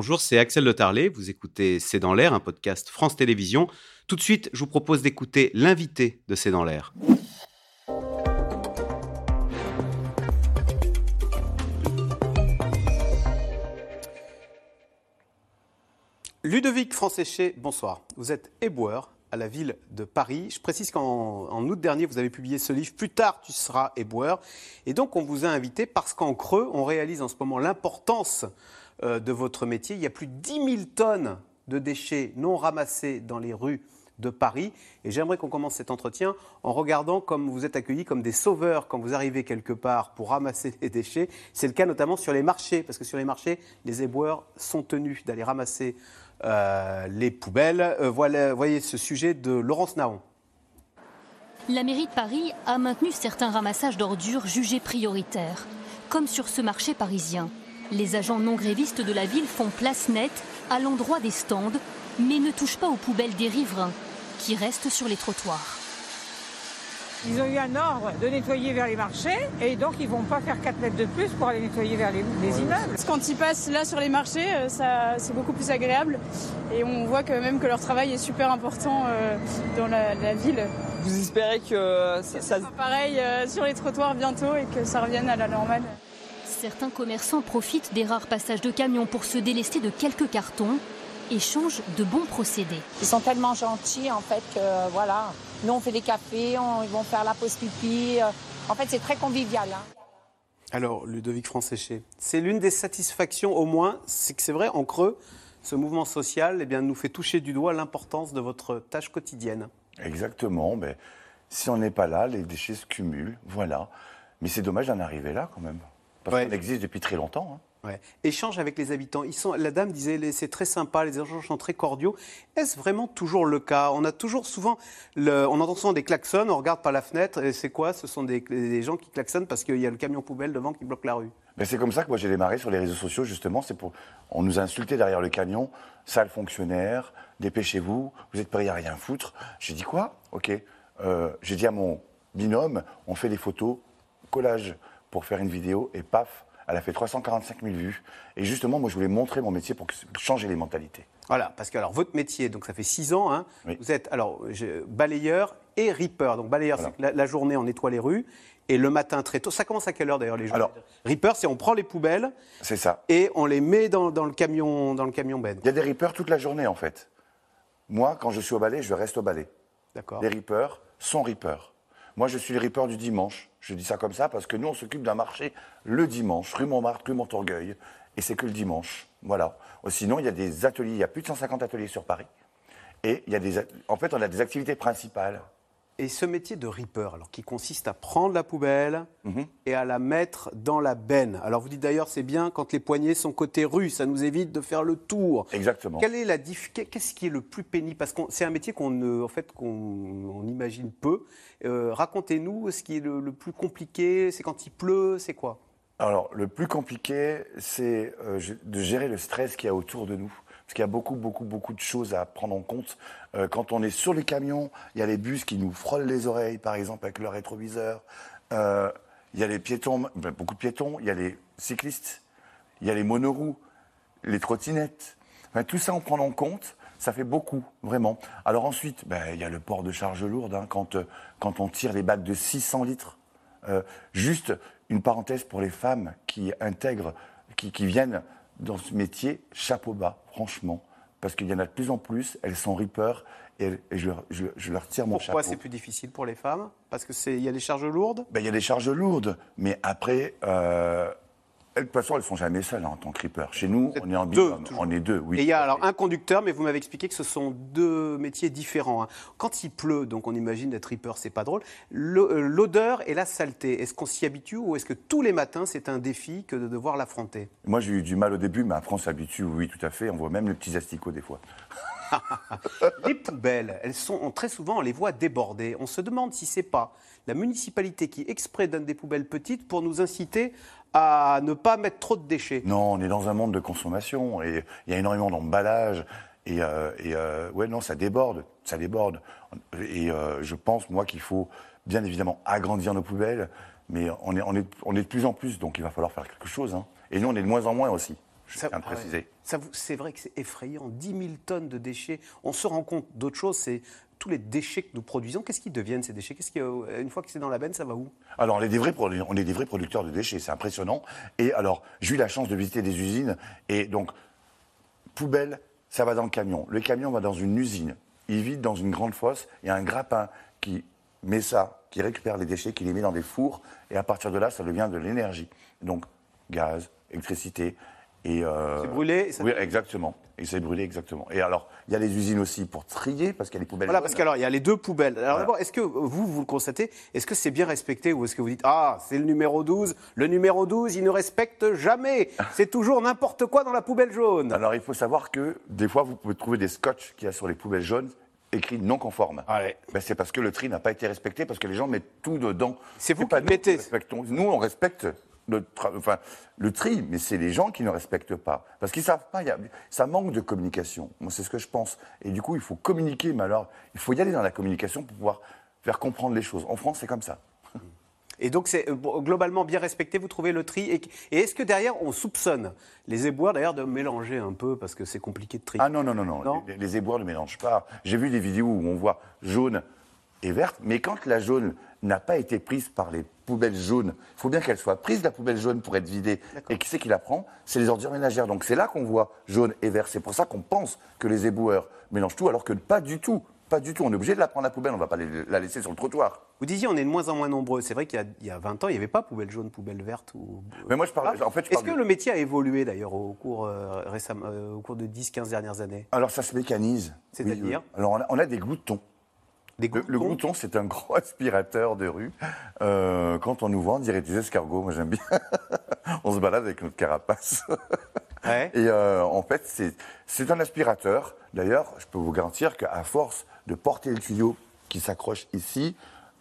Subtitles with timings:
[0.00, 1.10] bonjour, c'est Axel Le Tarlet.
[1.10, 3.68] Vous écoutez C'est dans l'air, un podcast France Télévisions.
[4.06, 6.94] Tout de suite, je vous propose d'écouter l'invité de C'est dans l'air.
[16.44, 18.00] Ludovic Francéché, bonsoir.
[18.16, 20.48] Vous êtes éboueur à la ville de Paris.
[20.50, 24.40] Je précise qu'en août dernier, vous avez publié ce livre Plus tard, tu seras éboueur.
[24.86, 28.46] Et donc, on vous a invité parce qu'en creux, on réalise en ce moment l'importance
[29.02, 29.96] de votre métier.
[29.96, 31.38] Il y a plus de 10 000 tonnes
[31.68, 33.80] de déchets non ramassés dans les rues
[34.20, 34.72] de Paris.
[35.04, 38.86] Et j'aimerais qu'on commence cet entretien en regardant comme vous êtes accueillis comme des sauveurs
[38.86, 41.28] quand vous arrivez quelque part pour ramasser les déchets.
[41.52, 44.82] C'est le cas notamment sur les marchés, parce que sur les marchés, les éboueurs sont
[44.82, 45.96] tenus d'aller ramasser
[46.44, 47.80] euh, les poubelles.
[47.80, 50.20] Euh, voilà, voyez ce sujet de Laurence Naon.
[51.68, 55.66] La mairie de Paris a maintenu certains ramassages d'ordures jugés prioritaires,
[56.08, 57.48] comme sur ce marché parisien.
[57.92, 61.72] Les agents non grévistes de la ville font place nette à l'endroit des stands,
[62.20, 63.90] mais ne touchent pas aux poubelles des riverains,
[64.38, 65.76] qui restent sur les trottoirs.
[67.26, 70.40] Ils ont eu un ordre de nettoyer vers les marchés et donc ils vont pas
[70.40, 72.20] faire 4 mètres de plus pour aller nettoyer vers les,
[72.58, 72.96] immeubles.
[73.06, 76.18] Quand ils passent là sur les marchés, euh, c'est beaucoup plus agréable
[76.72, 79.36] et on voit que même que leur travail est super important euh,
[79.76, 80.66] dans la, ville.
[81.02, 82.60] Vous espérez que ça, ça...
[82.76, 85.82] pareil euh, sur les trottoirs bientôt et que ça revienne à la normale.
[86.50, 90.78] Certains commerçants profitent des rares passages de camions pour se délester de quelques cartons
[91.30, 92.82] échangent de bons procédés.
[93.00, 95.32] Ils sont tellement gentils en fait que voilà.
[95.64, 98.18] Nous on fait des cafés, ils vont faire la pause pipi.
[98.20, 98.26] Euh,
[98.68, 99.68] en fait c'est très convivial.
[99.72, 100.00] Hein.
[100.72, 105.18] Alors Ludovic Francéché, c'est l'une des satisfactions au moins, c'est que c'est vrai en creux,
[105.62, 109.68] ce mouvement social eh bien, nous fait toucher du doigt l'importance de votre tâche quotidienne.
[110.02, 110.96] Exactement, mais
[111.48, 113.88] si on n'est pas là, les déchets se cumulent, voilà.
[114.40, 115.78] Mais c'est dommage d'en arriver là quand même,
[116.24, 117.54] parce qu'on existe depuis très longtemps.
[117.54, 117.60] Hein.
[118.24, 119.24] Échange avec les habitants.
[119.24, 122.14] Ils sont, la dame disait c'est très sympa, les échanges sont très cordiaux.
[122.56, 123.90] Est-ce vraiment toujours le cas?
[123.92, 124.76] On a toujours souvent,
[125.16, 127.92] on entend souvent des klaxons, on regarde par la fenêtre et c'est quoi?
[127.92, 130.84] Ce sont des, gens qui klaxonnent parce qu'il y a le camion poubelle devant qui
[130.84, 131.30] bloque la rue.
[131.56, 133.62] Mais c'est comme ça que moi j'ai démarré sur les réseaux sociaux justement.
[133.62, 133.92] C'est pour,
[134.30, 135.70] on nous a insulté derrière le camion,
[136.04, 139.32] sale fonctionnaire, dépêchez-vous, vous êtes prêts à rien foutre.
[139.58, 140.16] J'ai dit quoi?
[140.32, 140.52] Ok.
[141.02, 142.02] Euh, j'ai dit à mon
[142.34, 143.78] binôme, on fait des photos,
[144.30, 144.76] collage
[145.10, 148.02] pour faire une vidéo et paf elle a fait 345 000 vues.
[148.36, 149.88] Et justement, moi, je voulais montrer mon métier pour
[150.18, 151.04] changer les mentalités.
[151.28, 154.40] Voilà, parce que alors, votre métier, donc ça fait 6 ans, hein, vous êtes alors
[154.86, 156.34] balayeur et ripper.
[156.36, 158.26] Donc balayeur, c'est la, journée, on nettoie les rues.
[158.68, 160.70] Et le matin très tôt, ça commence à quelle heure d'ailleurs les jours Alors,
[161.04, 162.30] Ripper, c'est on prend les poubelles.
[162.62, 163.02] C'est ça.
[163.08, 165.58] Et on les met dans, le camion, dans le camion ben.
[165.60, 167.08] Il y a des rippers toute la journée en fait.
[167.88, 169.48] Moi, quand je suis au balai, je reste au balai.
[169.96, 170.22] D'accord.
[170.22, 171.69] Les rippers sont rippers.
[172.16, 173.48] Moi, je suis le ripper du dimanche.
[173.60, 175.52] Je dis ça comme ça parce que nous, on s'occupe d'un marché
[175.84, 177.76] le dimanche, rue Montmartre, rue Montorgueil,
[178.16, 179.08] et c'est que le dimanche.
[179.22, 179.56] Voilà.
[179.88, 182.26] Sinon, il y a des ateliers, il y a plus de 150 ateliers sur Paris.
[183.02, 185.40] Et il y a des, en fait, on a des activités principales.
[186.00, 189.44] Et ce métier de ripper, alors qui consiste à prendre la poubelle mhm.
[189.66, 191.38] et à la mettre dans la benne.
[191.44, 194.50] Alors vous dites d'ailleurs c'est bien quand les poignées sont côté rue, ça nous évite
[194.50, 195.46] de faire le tour.
[195.52, 195.98] Exactement.
[195.98, 197.98] Quelle est la Qu'est-ce qui est le plus pénible?
[197.98, 201.26] Parce que c'est un métier qu'on en fait qu'on imagine peu.
[201.66, 204.30] Euh, racontez-nous ce qui est le, plus compliqué.
[204.30, 205.60] C'est quand il pleut, c'est quoi?
[205.98, 210.16] Alors le plus compliqué, c'est euh, de gérer le stress qu'il y a autour de
[210.16, 210.32] nous
[210.70, 212.96] parce qu'il y a beaucoup, beaucoup, beaucoup de choses à prendre en compte.
[213.34, 216.06] Euh, quand on est sur les camions, il y a les bus qui nous frôlent
[216.06, 218.04] les oreilles, par exemple, avec leur rétroviseur.
[218.52, 218.88] Euh,
[219.34, 222.22] il y a les piétons, beaucoup de piétons, il y a les cyclistes,
[222.80, 223.56] il y a les monoroues,
[224.22, 225.16] les trottinettes.
[225.66, 228.20] tout ça, on prend en compte, ça fait beaucoup, vraiment.
[228.44, 231.04] Alors ensuite, ben, il y a le port de charge lourde, hein, quand, euh,
[231.40, 233.18] quand on tire les bacs de 600 litres.
[234.12, 234.54] juste
[234.88, 237.12] une parenthèse pour les femmes qui intègrent,
[237.56, 238.22] qui viennent
[238.60, 240.84] dans ce métier, chapeau bas, franchement,
[241.20, 243.24] parce qu'il y en a de plus en plus, elles sont rippers
[243.58, 244.10] et, je,
[244.70, 245.32] leur, tire mon chapeau.
[245.32, 246.70] Pourquoi c'est plus difficile pour les femmes?
[246.88, 248.24] Parce qu'il y a des charges lourdes?
[248.30, 251.12] Ben, Il y a des charges lourdes, mais après, euh,
[251.80, 253.52] de toute façon, elles ne sont jamais seules hein, en tant que creeper.
[253.52, 254.64] Chez nous, on est en binôme.
[254.78, 255.38] On est deux, oui.
[255.38, 258.18] Et il y a alors un conducteur, mais vous m'avez expliqué que ce sont deux
[258.18, 259.02] métiers différents.
[259.02, 259.08] Hein.
[259.38, 261.62] Quand il pleut, donc on imagine d'être ce c'est pas drôle.
[261.92, 265.66] Euh, l'odeur et la saleté, est-ce qu'on s'y habitue ou est-ce que tous les matins
[265.66, 267.48] c'est un défi que de devoir l'affronter?
[267.66, 270.10] Moi j'ai eu du mal au début, mais après on s'habitue, oui, tout à fait.
[270.10, 271.40] On voit même les petits asticots des fois.
[273.06, 275.76] les poubelles, elles sont très souvent, on les voit débordées.
[275.78, 276.92] On se demande si c'est pas
[277.26, 280.52] la municipalité qui exprès donne des poubelles petites pour nous inciter
[280.92, 282.62] à ne pas mettre trop de déchets.
[282.64, 286.04] Non, on est dans un monde de consommation et il y a énormément d'emballage.
[286.46, 289.20] Et, euh, euh, ouais, non, ça déborde, ça déborde.
[289.80, 291.48] Et euh, je pense, moi, qu'il faut
[291.86, 293.50] bien évidemment agrandir nos poubelles,
[293.88, 296.12] mais on est, on, est, on est de plus en plus, donc il va falloir
[296.12, 296.74] faire quelque chose.
[296.74, 296.86] Hein.
[297.10, 298.16] Et nous, on est de moins en moins aussi.
[298.46, 298.86] Je Ça- tiens à ouais.
[298.94, 299.28] préciser.
[299.44, 300.88] Ça C'est vrai que c'est effrayant.
[300.88, 302.20] 10 000 tonnes de déchets.
[302.42, 303.82] On se rend compte d'autre chose, c'est
[304.20, 305.42] tous les déchets que nous produisons.
[305.42, 306.36] Qu'est-ce qu'ils deviennent ces déchets?
[306.36, 308.12] Qu'est-ce euh, Une fois que c'est dans la benne, ça va où?
[308.38, 311.02] Alors, on est, des vrais, on est des vrais producteurs de déchets, c'est impressionnant.
[311.38, 313.36] Et alors, j'ai eu la chance de visiter des usines.
[313.68, 314.10] Et donc,
[315.14, 315.58] poubelle,
[315.88, 316.66] ça va dans le camion.
[316.68, 317.96] Le camion va dans une usine.
[318.28, 319.48] Il vide dans une grande fosse.
[319.62, 320.28] Il y a un grappin
[320.60, 320.84] qui
[321.22, 323.62] met ça, qui récupère les déchets, qui les met dans des fours.
[323.90, 325.48] Et à partir de là, ça devient de l'énergie.
[325.80, 326.04] Donc,
[326.50, 327.74] gaz, électricité.
[328.24, 330.14] Et euh, C'est brûlé et ça- Oui, exactement.
[330.36, 331.26] Et c'est brûlé, exactement.
[331.30, 333.66] Et alors, il y a les usines aussi pour trier, parce qu'il y a les
[333.66, 333.88] poubelles.
[333.88, 335.14] Voilà, parce qu'alors, il y a les deux poubelles.
[335.18, 335.40] Alors Voilà.
[335.40, 338.40] d'abord, est-ce que vous, vous le constatez Est-ce que c'est bien respecté ou est-ce que
[338.40, 339.94] vous dites Ah, c'est le numéro 12.
[340.14, 342.30] Le numéro 12, il ne respecte jamais.
[342.54, 344.52] C'est toujours n'importe quoi dans la poubelle jaune.
[344.52, 347.32] Alors, il faut savoir que des fois, vous pouvez trouver des scotch qu'il y a
[347.32, 348.10] sur les poubelles jaunes
[348.52, 349.42] écrits non conformes.
[349.48, 349.76] Ouais.
[349.92, 352.22] Ben, c'est parce que le tri n'a pas été respecté, parce que les gens mettent
[352.22, 352.76] tout dedans.
[352.98, 353.78] C'est vous pas qui nous mettez.
[354.28, 355.06] Nous, on respecte
[355.50, 355.66] le,
[355.96, 356.18] enfin,
[356.56, 358.64] le tri, mais c'est les gens qui ne respectent pas.
[358.78, 359.58] Parce qu'ils savent pas, y a-
[359.90, 361.10] ça manque de communication.
[361.20, 361.98] Moi, c'est ce que je pense.
[362.22, 365.02] Et du coup, il faut communiquer, mais alors, il faut y aller dans la communication
[365.02, 365.40] pour pouvoir
[365.82, 366.66] faire comprendre les choses.
[366.68, 367.38] En France, c'est comme ça.
[368.42, 370.90] Et donc, c'est euh, globalement bien respecté, vous trouvez le tri.
[370.90, 371.00] Et,
[371.30, 372.72] et est-ce que derrière, on soupçonne
[373.06, 375.82] les éboueurs d'ailleurs de mélanger un peu parce que c'est compliqué de trier?
[375.84, 376.42] Ah non, non, non, non.
[376.42, 376.62] Non?
[376.66, 377.86] Les, les éboueurs ne mélangent pas.
[378.02, 379.82] J'ai vu des vidéos où on voit jaune
[380.42, 384.40] et verte, mais quand la jaune n'a pas été prise par les poubelles jaunes, il
[384.40, 386.40] faut bien qu'elle soit prise, la poubelle jaune, pour être vidée.
[386.70, 387.46] Et qui c'est qui la prend?
[387.66, 388.46] C'est les ordures ménagères.
[388.46, 390.08] Donc c'est là qu'on voit jaune et vert.
[390.08, 393.42] C'est pour ça qu'on pense que les éboueurs mélangent tout, alors que pas du tout.
[393.68, 394.02] Pas du tout.
[394.02, 395.90] On est obligé de la prendre la poubelle, on ne va pas la laisser sur
[395.90, 396.40] le trottoir.
[396.58, 397.82] Vous disiez, on est de moins en moins nombreux.
[397.82, 399.48] C'est vrai qu'il y a- il y, a 20 ans, il n'y avait pas poubelle
[399.48, 400.32] jaune, poubelle verte.
[400.34, 400.64] Ou...
[400.88, 401.40] Mais moi, je parle.
[401.44, 404.72] En fait, Est-ce que de- le métier a évolué d'ailleurs au cours, euh, récemment, euh,
[404.72, 406.08] au cours de 10-15 dernières années?
[406.10, 407.14] Alors ça se mécanise.
[407.32, 407.64] C'est-à-dire?
[407.64, 407.82] Oui, oui.
[407.96, 408.98] Alors on a, on a des gloutons.
[409.80, 412.30] Des Le, le glouton, c'est un gros aspirateur de rue.
[412.82, 414.82] Euh, quand on nous vend, on dirait des escargots.
[414.82, 415.20] Moi, j'aime bien.
[416.24, 417.64] on se balade avec notre carapace.
[418.42, 418.70] Ouais.
[418.72, 419.94] Et euh, en fait, c'est-
[420.26, 421.34] c'est un aspirateur.
[421.52, 424.56] D'ailleurs, je peux vous garantir qu'à force de porter le tuyau
[424.88, 425.94] qui s'accroche ici,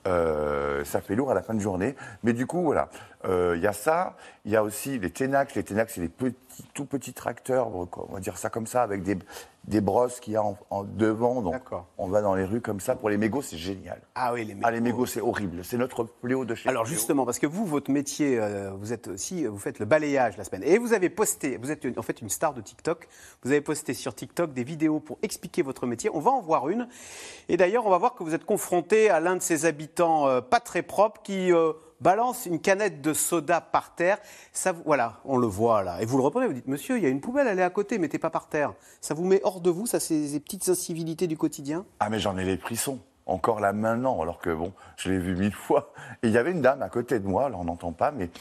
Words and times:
euh, 0.08 0.86
ça 0.86 1.02
fait 1.02 1.16
lourd 1.16 1.30
à 1.30 1.34
la 1.34 1.42
fin 1.42 1.54
de 1.54 1.60
journée. 1.60 1.98
Mais 2.24 2.32
du 2.32 2.48
coup, 2.48 2.62
voilà, 2.64 2.88
Euh, 3.26 3.54
il 3.58 3.62
y 3.62 3.68
a 3.68 3.74
ça. 3.74 4.16
Il 4.46 4.52
y 4.52 4.56
a 4.56 4.64
aussi 4.64 4.98
les 5.00 5.10
Tenax. 5.12 5.56
Les 5.56 5.64
Tenax, 5.64 5.94
c'est 5.96 6.08
petits, 6.08 6.36
tout 6.74 6.86
petits 6.86 7.14
tracteurs, 7.14 7.68
on 7.76 8.14
va 8.14 8.20
dire 8.20 8.38
ça 8.38 8.50
comme 8.50 8.66
ça, 8.66 8.82
avec 8.82 9.04
des, 9.04 9.18
des 9.66 9.82
brosses 9.82 10.20
qu'il 10.22 10.34
y 10.34 10.36
a 10.38 10.44
en, 10.44 10.58
en 10.70 10.84
devant. 10.84 11.42
Donc, 11.42 11.62
on 11.98 12.08
va 12.08 12.22
dans 12.22 12.34
les 12.34 12.46
rues 12.46 12.62
comme 12.62 12.80
ça. 12.80 12.96
Pour 12.96 13.10
les 13.10 13.18
mégots, 13.18 13.42
c'est 13.42 13.58
génial. 13.58 14.02
Ah 14.16 14.32
oui, 14.34 14.46
les 14.46 14.54
mégots. 14.56 14.66
Ah, 14.66 14.72
les 14.72 14.80
mégots, 14.80 15.06
c'est 15.06 15.20
horrible. 15.22 15.66
C'est 15.66 15.78
notre 15.78 16.08
fléau 16.22 16.46
de 16.46 16.56
chez 16.56 16.70
Alors 16.70 16.86
justement, 16.86 17.26
parce 17.26 17.40
que 17.40 17.46
vous, 17.48 17.66
votre 17.66 17.92
métier, 17.92 18.40
euh, 18.40 18.72
vous 18.80 18.94
êtes 18.94 19.10
aussi, 19.10 19.46
vous 19.46 19.60
faites 19.60 19.80
le 19.80 19.86
balayage 19.86 20.38
la 20.38 20.46
semaine, 20.46 20.64
et 20.64 20.78
vous 20.78 20.94
avez 20.94 21.10
posté, 21.10 21.58
vous 21.58 21.72
êtes 21.72 21.84
une- 21.84 22.00
en 22.00 22.02
fait 22.04 22.22
une 22.22 22.30
star 22.30 22.54
de 22.54 22.62
TikTok. 22.62 23.08
Vous 23.44 23.52
avez 23.52 23.62
posté 23.62 23.94
sur 23.94 24.16
TikTok 24.16 24.54
des 24.54 24.64
vidéos 24.64 25.02
pour 25.02 25.20
expliquer 25.24 25.62
votre 25.62 25.86
métier. 25.88 26.10
On 26.14 26.20
va 26.20 26.32
en 26.32 26.42
voir 26.42 26.70
une, 26.70 26.88
et 27.50 27.58
d'ailleurs, 27.58 27.86
on 27.86 27.90
va 27.90 27.98
voir 27.98 28.16
que 28.16 28.24
vous 28.24 28.34
êtes 28.34 28.46
confronté 28.46 29.10
à 29.10 29.20
l'un 29.20 29.36
de 29.36 29.42
ces 29.42 29.66
habitants 29.66 30.28
euh, 30.28 30.40
pas 30.42 30.62
très 30.62 30.82
propres 30.84 31.22
qui 31.22 31.52
euh, 31.52 31.74
balance 32.02 32.46
une 32.46 32.60
canette 32.60 33.02
de 33.02 33.14
soda 33.14 33.62
par 33.62 33.96
terre. 33.96 34.18
Ça, 34.52 34.72
voilà, 34.72 35.20
on 35.26 35.38
le 35.38 35.48
voit 35.48 35.84
là, 35.84 36.02
et 36.02 36.06
vous 36.06 36.18
le 36.18 36.24
reprenez. 36.24 36.48
Vous 36.48 36.54
dites, 36.54 36.68
Monsieur, 36.68 36.98
il 36.98 37.04
y 37.04 37.06
a 37.06 37.10
une 37.10 37.22
poubelle, 37.22 37.48
elle 37.48 37.60
est 37.60 37.64
à 37.64 37.70
côté, 37.70 37.98
mettez 37.98 38.20
pas 38.20 38.30
par 38.30 38.48
terre. 38.48 38.74
Ça 39.02 39.14
vous 39.14 39.26
met 39.26 39.42
hors 39.44 39.62
de 39.62 39.70
vous, 39.70 39.86
ça, 39.86 40.00
ces 40.00 40.40
petites 40.40 40.70
incivilités 40.70 41.28
du 41.28 41.38
quotidien? 41.38 41.86
Ah, 42.00 42.10
mais 42.10 42.20
j'en 42.20 42.38
ai 42.38 42.46
les 42.46 42.58
frissons. 42.58 43.00
Encore 43.26 43.60
là 43.60 43.74
maintenant, 43.74 44.20
alors 44.22 44.40
que 44.40 44.50
bon, 44.50 44.74
je 44.98 45.12
l'ai 45.12 45.20
vu 45.20 45.36
mille 45.36 45.54
fois. 45.54 45.94
Et 46.24 46.30
il 46.30 46.34
y 46.34 46.38
avait 46.40 46.52
une 46.52 46.62
dame 46.62 46.82
à 46.82 46.90
côté 46.90 47.20
de 47.20 47.28
moi, 47.28 47.46
alors 47.46 47.60
on 47.60 47.66
n'entend 47.66 47.92
pas, 47.92 48.10
mais 48.10 48.32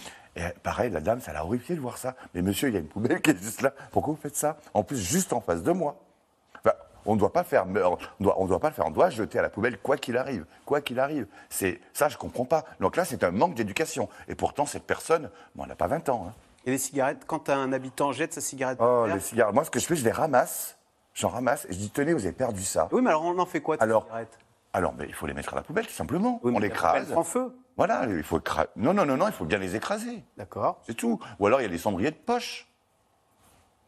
pareil, 0.63 0.91
la 0.91 1.01
dame, 1.01 1.21
ça 1.21 1.33
l'a 1.35 1.45
horrifié 1.45 1.75
de 1.75 1.81
voir 1.81 1.99
ça. 1.99 2.15
Mais 2.35 2.41
monsieur, 2.41 2.69
il 2.69 2.75
y 2.75 2.77
a 2.79 2.81
une 2.81 2.89
poubelle 2.89 3.21
qui 3.21 3.31
est 3.31 3.43
juste 3.43 3.61
là. 3.61 3.75
Pourquoi 3.93 4.15
vous 4.15 4.21
faites 4.21 4.37
ça? 4.37 4.57
En 4.73 4.85
plus, 4.85 4.97
juste 4.97 5.35
en 5.35 5.43
face 5.43 5.63
de 5.63 5.73
moi. 5.73 6.01
On 7.11 7.15
ne 7.15 7.19
doit 7.21 7.33
pas 7.33 7.43
faire, 7.43 7.65
on 7.67 7.73
doit, 8.21 8.35
on 8.39 8.45
doit 8.45 8.61
pas 8.61 8.69
le 8.69 8.75
faire. 8.75 8.87
On 8.87 8.91
doit 8.91 9.09
jeter 9.09 9.39
à 9.39 9.43
la 9.43 9.49
poubelle 9.49 9.79
quoi 9.79 9.97
qu'il 9.97 10.19
arrive, 10.19 10.45
quoi 10.67 10.83
qu'il 10.83 11.01
arrive. 11.01 11.27
C'est 11.49 11.81
ça, 11.95 12.11
je 12.11 12.19
comprends 12.19 12.45
pas. 12.45 12.65
Donc 12.81 12.97
là, 12.97 13.07
c'est 13.07 13.25
un 13.25 13.31
manque 13.31 13.55
d'éducation. 13.55 14.11
Et 14.29 14.35
pourtant, 14.35 14.67
cette 14.67 14.83
personne, 14.85 15.31
bon, 15.55 15.63
elle 15.63 15.71
n'a 15.71 15.75
pas 15.75 15.87
20 15.87 16.09
ans. 16.11 16.27
hein. 16.29 16.35
Et 16.67 16.71
les 16.71 16.77
cigarettes, 16.77 17.25
quand 17.27 17.49
un 17.49 17.73
habitant 17.73 18.13
jette 18.13 18.35
sa 18.35 18.43
cigarette 18.43 18.79
Oh, 18.83 19.07
les 19.11 19.21
cigares. 19.21 19.55
Moi, 19.55 19.65
ce 19.65 19.71
que 19.71 19.81
je 19.81 19.87
fais, 19.87 19.97
je 19.97 20.05
les 20.05 20.11
ramasse. 20.13 20.77
J'en 21.15 21.31
ramasse 21.31 21.65
et 21.65 21.73
je 21.73 21.79
dis 21.79 21.91
tenez, 21.91 22.13
vous 22.13 22.27
avez 22.27 22.35
perdu 22.35 22.63
ça. 22.63 22.89
Oui, 22.93 23.01
mais 23.01 23.09
alors 23.09 23.25
on 23.25 23.39
en 23.39 23.47
fait 23.47 23.63
quoi 23.63 23.77
de 23.79 23.83
Alors, 23.83 24.05
cigarettes? 24.05 24.39
Alors, 24.75 24.93
mais 24.99 25.07
il 25.09 25.15
faut 25.15 25.27
les 25.27 25.33
mettre 25.35 25.55
à 25.55 25.57
la 25.57 25.63
poubelle, 25.63 25.87
tout 25.87 25.93
simplement. 25.95 26.41
Oui, 26.43 26.53
on 26.55 26.59
les 26.59 26.67
écrase. 26.69 27.11
prend 27.11 27.25
feu. 27.25 27.57
Voilà, 27.79 28.05
il 28.07 28.23
faut 28.23 28.39
écraser. 28.39 28.69
Non, 28.77 28.93
non, 28.93 29.07
non, 29.07 29.17
non, 29.17 29.27
il 29.29 29.33
faut 29.33 29.47
bien 29.47 29.59
les 29.59 29.75
écraser. 29.75 30.23
D'accord. 30.37 30.79
C'est 30.87 30.95
tout. 30.95 31.19
Ou 31.39 31.47
alors, 31.47 31.61
il 31.61 31.65
y 31.65 31.67
a 31.67 31.71
les 31.71 31.79
cendriers 31.79 32.11
de 32.11 32.17
poche. 32.17 32.68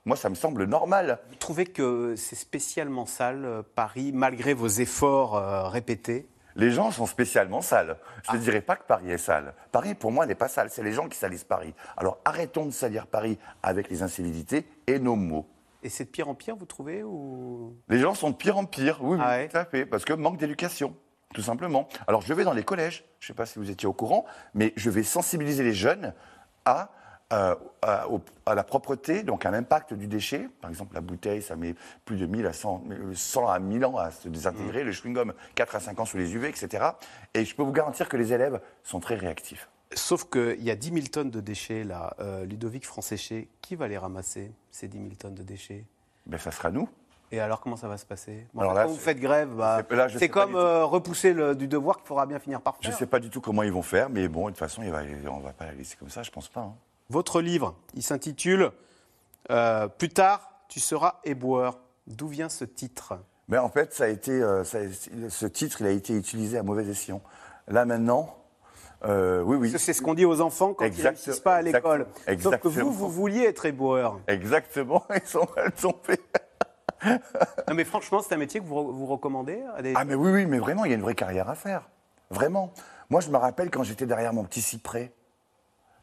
Moi, 0.06 0.16
ça 0.16 0.30
me 0.30 0.34
semble 0.34 0.64
normal. 0.64 1.18
Vous 1.28 1.36
trouvez 1.36 1.66
que 1.66 2.14
c'est 2.16 2.36
spécialement 2.36 3.04
sale, 3.06 3.44
euh, 3.44 3.62
Paris, 3.74 4.12
malgré 4.14 4.54
vos 4.54 4.66
efforts 4.68 5.36
euh, 5.36 5.68
répétés 5.68 6.26
Les 6.56 6.70
gens 6.70 6.90
sont 6.90 7.06
spécialement 7.06 7.60
sales. 7.60 7.96
Je 8.24 8.32
ne 8.32 8.36
Ah. 8.36 8.40
dirais 8.40 8.60
pas 8.62 8.76
que 8.76 8.84
Paris 8.84 9.10
est 9.10 9.18
sale. 9.18 9.54
Paris, 9.72 9.94
pour 9.94 10.10
moi, 10.10 10.26
n'est 10.26 10.34
pas 10.34 10.48
sale. 10.48 10.68
C'est 10.70 10.82
les 10.82 10.92
gens 10.92 11.08
qui 11.08 11.16
salissent 11.18 11.44
Paris. 11.44 11.74
Alors, 11.96 12.18
arrêtons 12.24 12.64
de 12.66 12.70
salir 12.72 13.06
Paris 13.06 13.38
avec 13.62 13.88
les 13.90 14.02
incivilités 14.02 14.66
et 14.86 14.98
nos 14.98 15.16
mots. 15.16 15.46
Et 15.82 15.88
c'est 15.88 16.04
de 16.06 16.10
pire 16.10 16.28
en 16.28 16.34
pire, 16.34 16.56
vous 16.56 16.66
trouvez 16.66 17.02
ou... 17.02 17.76
Les 17.88 17.98
gens 17.98 18.14
sont 18.14 18.30
de 18.30 18.34
pire 18.36 18.58
en 18.58 18.64
pire, 18.66 18.98
oui, 19.02 19.16
oui, 19.16 19.22
Ah 19.24 19.36
ouais 19.36 19.48
tout 19.48 19.56
à 19.56 19.64
fait, 19.64 19.86
parce 19.86 20.04
que 20.04 20.12
manque 20.12 20.36
d'éducation, 20.38 20.94
tout 21.34 21.40
simplement. 21.40 21.88
Alors 22.06 22.20
je 22.20 22.34
vais 22.34 22.44
dans 22.44 22.52
les 22.52 22.64
collèges, 22.64 23.04
je 23.18 23.24
ne 23.24 23.26
sais 23.28 23.34
pas 23.34 23.46
si 23.46 23.58
vous 23.58 23.70
étiez 23.70 23.88
au 23.88 23.94
courant, 23.94 24.26
mais 24.52 24.74
je 24.76 24.90
vais 24.90 25.02
sensibiliser 25.02 25.62
les 25.64 25.72
jeunes 25.72 26.12
à, 26.66 26.90
euh, 27.32 27.54
à, 27.82 28.08
au- 28.08 28.20
à 28.46 28.54
la 28.54 28.64
propreté, 28.64 29.22
donc 29.22 29.46
à 29.46 29.50
l'impact 29.50 29.94
du 29.94 30.06
déchet. 30.08 30.48
Par 30.60 30.70
exemple, 30.70 30.94
la 30.94 31.00
bouteille, 31.00 31.42
ça 31.42 31.54
met 31.56 31.74
plus 32.04 32.16
de 32.16 32.26
1000 32.26 32.46
à 32.46 32.52
100, 32.52 32.82
100 33.14 33.48
à 33.48 33.58
1000 33.58 33.84
ans 33.84 33.96
à 33.96 34.10
se 34.10 34.28
Mmh. 34.28 34.32
désintégrer, 34.32 34.84
le 34.84 34.92
chewing-gum 34.92 35.32
4 35.54 35.76
à 35.76 35.80
5 35.80 36.00
ans 36.00 36.04
sous 36.04 36.16
les 36.18 36.34
UV, 36.34 36.48
etc. 36.48 36.84
Et 37.34 37.44
je 37.44 37.54
peux 37.54 37.62
vous 37.62 37.72
garantir 37.72 38.08
que 38.08 38.16
les 38.16 38.32
élèves 38.32 38.60
sont 38.82 39.00
très 39.00 39.14
réactifs. 39.14 39.68
Sauf 39.94 40.24
qu'il 40.30 40.62
y 40.62 40.70
a 40.70 40.76
10 40.76 40.88
000 40.92 41.06
tonnes 41.12 41.30
de 41.30 41.40
déchets, 41.40 41.84
là. 41.84 42.14
Euh, 42.20 42.44
Ludovic 42.44 42.86
Franséché, 42.86 43.48
qui 43.60 43.74
va 43.76 43.88
les 43.88 43.98
ramasser, 43.98 44.52
ces 44.70 44.86
10 44.88 44.98
000 44.98 45.10
tonnes 45.18 45.34
de 45.34 45.42
déchets? 45.42 45.84
Ben, 46.26 46.38
ça 46.38 46.50
sera 46.50 46.70
nous. 46.70 46.88
Et 47.32 47.38
alors, 47.38 47.60
comment 47.60 47.76
ça 47.76 47.86
va 47.86 47.96
se 47.96 48.04
passer? 48.06 48.46
Bon, 48.54 48.62
Alors 48.62 48.74
Quand 48.74 48.86
vous 48.88 48.96
faites 48.96 49.20
grève, 49.20 49.50
bah, 49.54 49.82
c'est- 49.88 50.08
je 50.18 50.26
comme 50.26 50.56
euh, 50.56 50.84
repousser 50.84 51.32
le, 51.32 51.54
du 51.54 51.68
devoir 51.68 51.96
qu'il 51.98 52.06
faudra 52.06 52.26
bien 52.26 52.40
finir 52.40 52.60
par 52.60 52.76
Je 52.80 52.86
faire. 52.88 52.94
ne 52.94 52.98
sais 52.98 53.06
pas 53.06 53.20
du 53.20 53.30
tout 53.30 53.40
comment 53.40 53.62
ils 53.62 53.70
vont 53.72 53.82
faire, 53.82 54.10
mais 54.10 54.26
bon, 54.26 54.46
de 54.46 54.50
toute 54.50 54.58
façon, 54.58 54.82
il 54.82 54.90
va- 54.90 55.02
on 55.30 55.38
ne 55.38 55.42
va 55.44 55.52
pas 55.52 55.66
la 55.66 55.72
laisser 55.72 55.96
comme 55.96 56.08
ça, 56.10 56.24
je 56.24 56.30
pense 56.32 56.48
pas. 56.48 56.60
hein. 56.62 56.74
Votre 57.10 57.40
livre, 57.42 57.74
il 57.94 58.02
s'intitule 58.02 58.70
euh, 59.50 59.88
Plus 59.88 60.08
tard, 60.08 60.50
tu 60.68 60.80
seras 60.80 61.16
éboueur. 61.24 61.78
D'où 62.06 62.28
vient 62.28 62.48
ce 62.48 62.64
titre? 62.64 63.18
Mais 63.48 63.58
en 63.58 63.68
fait, 63.68 63.92
ça 63.92 64.04
a 64.04 64.08
été, 64.08 64.30
euh, 64.30 64.64
ça 64.64 64.78
a- 64.78 65.28
ce 65.28 65.46
titre, 65.46 65.80
il 65.80 65.86
a 65.86 65.90
été 65.90 66.14
utilisé 66.14 66.56
à 66.56 66.62
mauvais 66.62 66.86
escient. 66.86 67.20
Là 67.68 67.84
maintenant, 67.84 68.36
euh, 69.04 69.42
oui, 69.42 69.56
oui. 69.56 69.74
C'est 69.78 69.92
ce 69.92 70.02
qu'on 70.02 70.14
dit 70.14 70.24
aux 70.24 70.40
enfants 70.40 70.72
quand 70.74 70.84
ils 70.84 70.96
ne 71.02 71.08
réussissent 71.08 71.40
pas 71.40 71.56
à 71.56 71.62
l'école. 71.62 72.06
exactement. 72.26 72.52
Sauf 72.72 72.74
que 72.76 72.80
vous, 72.80 72.92
vous 72.92 73.10
vouliez 73.10 73.42
être 73.44 73.66
éboueur. 73.66 74.20
Exactement, 74.28 75.04
ils 75.14 75.26
sont 75.28 75.48
mal 75.56 75.72
tombés. 75.72 76.20
Non, 77.68 77.74
mais 77.74 77.84
franchement, 77.84 78.20
c'est 78.22 78.34
un 78.34 78.38
métier 78.38 78.60
que 78.60 78.66
vous, 78.66 78.92
vous 78.92 79.06
recommandez 79.06 79.62
à 79.76 79.82
des... 79.82 79.94
Ah 79.96 80.04
mais 80.04 80.14
oui, 80.14 80.30
oui, 80.30 80.46
mais 80.46 80.58
vraiment, 80.58 80.84
il 80.84 80.90
y 80.90 80.94
a 80.94 80.96
une 80.96 81.02
vraie 81.02 81.14
carrière 81.14 81.48
à 81.48 81.54
faire. 81.54 81.88
Vraiment. 82.30 82.72
Moi, 83.08 83.20
je 83.20 83.30
me 83.30 83.36
rappelle 83.36 83.70
quand 83.70 83.82
j'étais 83.82 84.06
derrière 84.06 84.32
mon 84.32 84.44
petit 84.44 84.60
cyprès, 84.60 85.12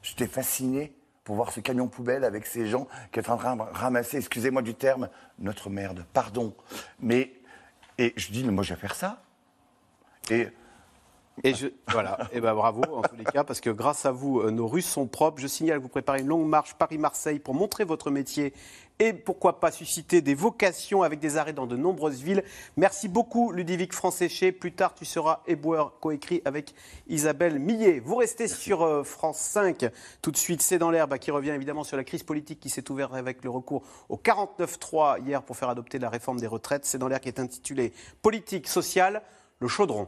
j'étais 0.08 0.28
fasciné 0.28 0.94
pour 1.24 1.36
voir 1.36 1.52
ce 1.52 1.60
camion 1.60 1.88
poubelle 1.88 2.24
avec 2.24 2.46
ces 2.46 2.68
gens 2.68 2.88
qui 3.12 3.22
sont 3.22 3.32
en 3.32 3.38
train 3.38 3.56
de 3.58 3.62
ramasser, 3.62 4.18
excusez-moi 4.18 4.62
du 4.62 4.74
terme, 4.74 5.10
notre 5.40 5.70
merde, 5.70 6.06
pardon. 6.14 6.56
Mais, 7.02 7.34
et 7.98 8.14
je 8.16 8.32
dis, 8.32 8.46
mais 8.46 8.52
moi 8.52 8.64
je 8.64 8.74
vais 8.74 8.80
faire 8.80 8.96
ça. 8.96 9.22
Et 10.30 10.48
et 11.44 11.54
je, 11.54 11.68
voilà, 11.92 12.18
et 12.32 12.42
ben 12.42 12.56
bravo 12.56 12.82
en 12.92 13.02
tous 13.04 13.16
les 13.16 13.24
cas, 13.24 13.44
parce 13.44 13.62
que 13.62 13.70
grâce 13.70 14.06
à 14.08 14.12
vous, 14.12 14.40
euh, 14.40 14.50
nos 14.50 14.68
rues 14.68 14.82
sont 14.82 15.06
propres. 15.06 15.40
Je 15.40 15.48
signale 15.48 15.78
que 15.78 15.84
vous 15.84 15.90
préparez 15.90 16.22
une 16.22 16.28
longue 16.28 16.48
marche 16.48 16.74
Paris-Marseille 16.74 17.38
pour 17.38 17.54
montrer 17.54 17.84
votre 17.84 18.10
métier 18.10 18.54
et 19.00 19.14
pourquoi 19.14 19.60
pas 19.60 19.72
susciter 19.72 20.22
des 20.22 20.34
vocations 20.34 21.04
avec 21.04 21.20
des 21.20 21.38
arrêts 21.38 21.54
dans 21.54 21.68
de 21.68 21.76
nombreuses 21.76 22.24
villes. 22.24 22.44
Merci 22.76 23.08
beaucoup 23.08 23.52
Ludovic 23.52 23.94
Franséché. 23.94 24.52
Plus 24.52 24.72
tard, 24.72 24.96
tu 24.96 25.06
seras 25.06 25.42
éboueur, 25.46 26.00
coécrit 26.00 26.42
avec 26.46 26.74
Isabelle 27.08 27.60
Millet. 27.60 28.00
Vous 28.00 28.16
restez 28.16 28.48
sur 28.48 28.82
euh, 28.82 29.04
France 29.04 29.38
5. 29.38 29.86
Tout 30.24 30.32
de 30.32 30.38
suite, 30.38 30.64
c'est 30.64 30.80
dans 30.80 30.90
l'herbe 30.90 31.20
qui 31.20 31.30
revient 31.30 31.52
évidemment 31.52 31.84
sur 31.84 31.98
la 31.98 32.04
crise 32.04 32.24
politique 32.24 32.60
qui 32.60 32.70
s'est 32.70 32.90
ouverte 32.90 33.14
avec 33.14 33.44
le 33.44 33.52
recours 33.52 33.84
au 34.10 34.18
49-3 34.18 35.24
hier 35.24 35.44
pour 35.44 35.56
faire 35.56 35.70
adopter 35.70 36.00
la 36.00 36.10
réforme 36.10 36.40
des 36.40 36.48
retraites. 36.48 36.86
C'est 36.86 36.98
dans 36.98 37.08
l'air 37.08 37.22
qui 37.22 37.28
est 37.28 37.40
intitulé 37.40 37.94
Politique 38.24 38.68
sociale, 38.68 39.22
le 39.60 39.68
chaudron. 39.68 40.08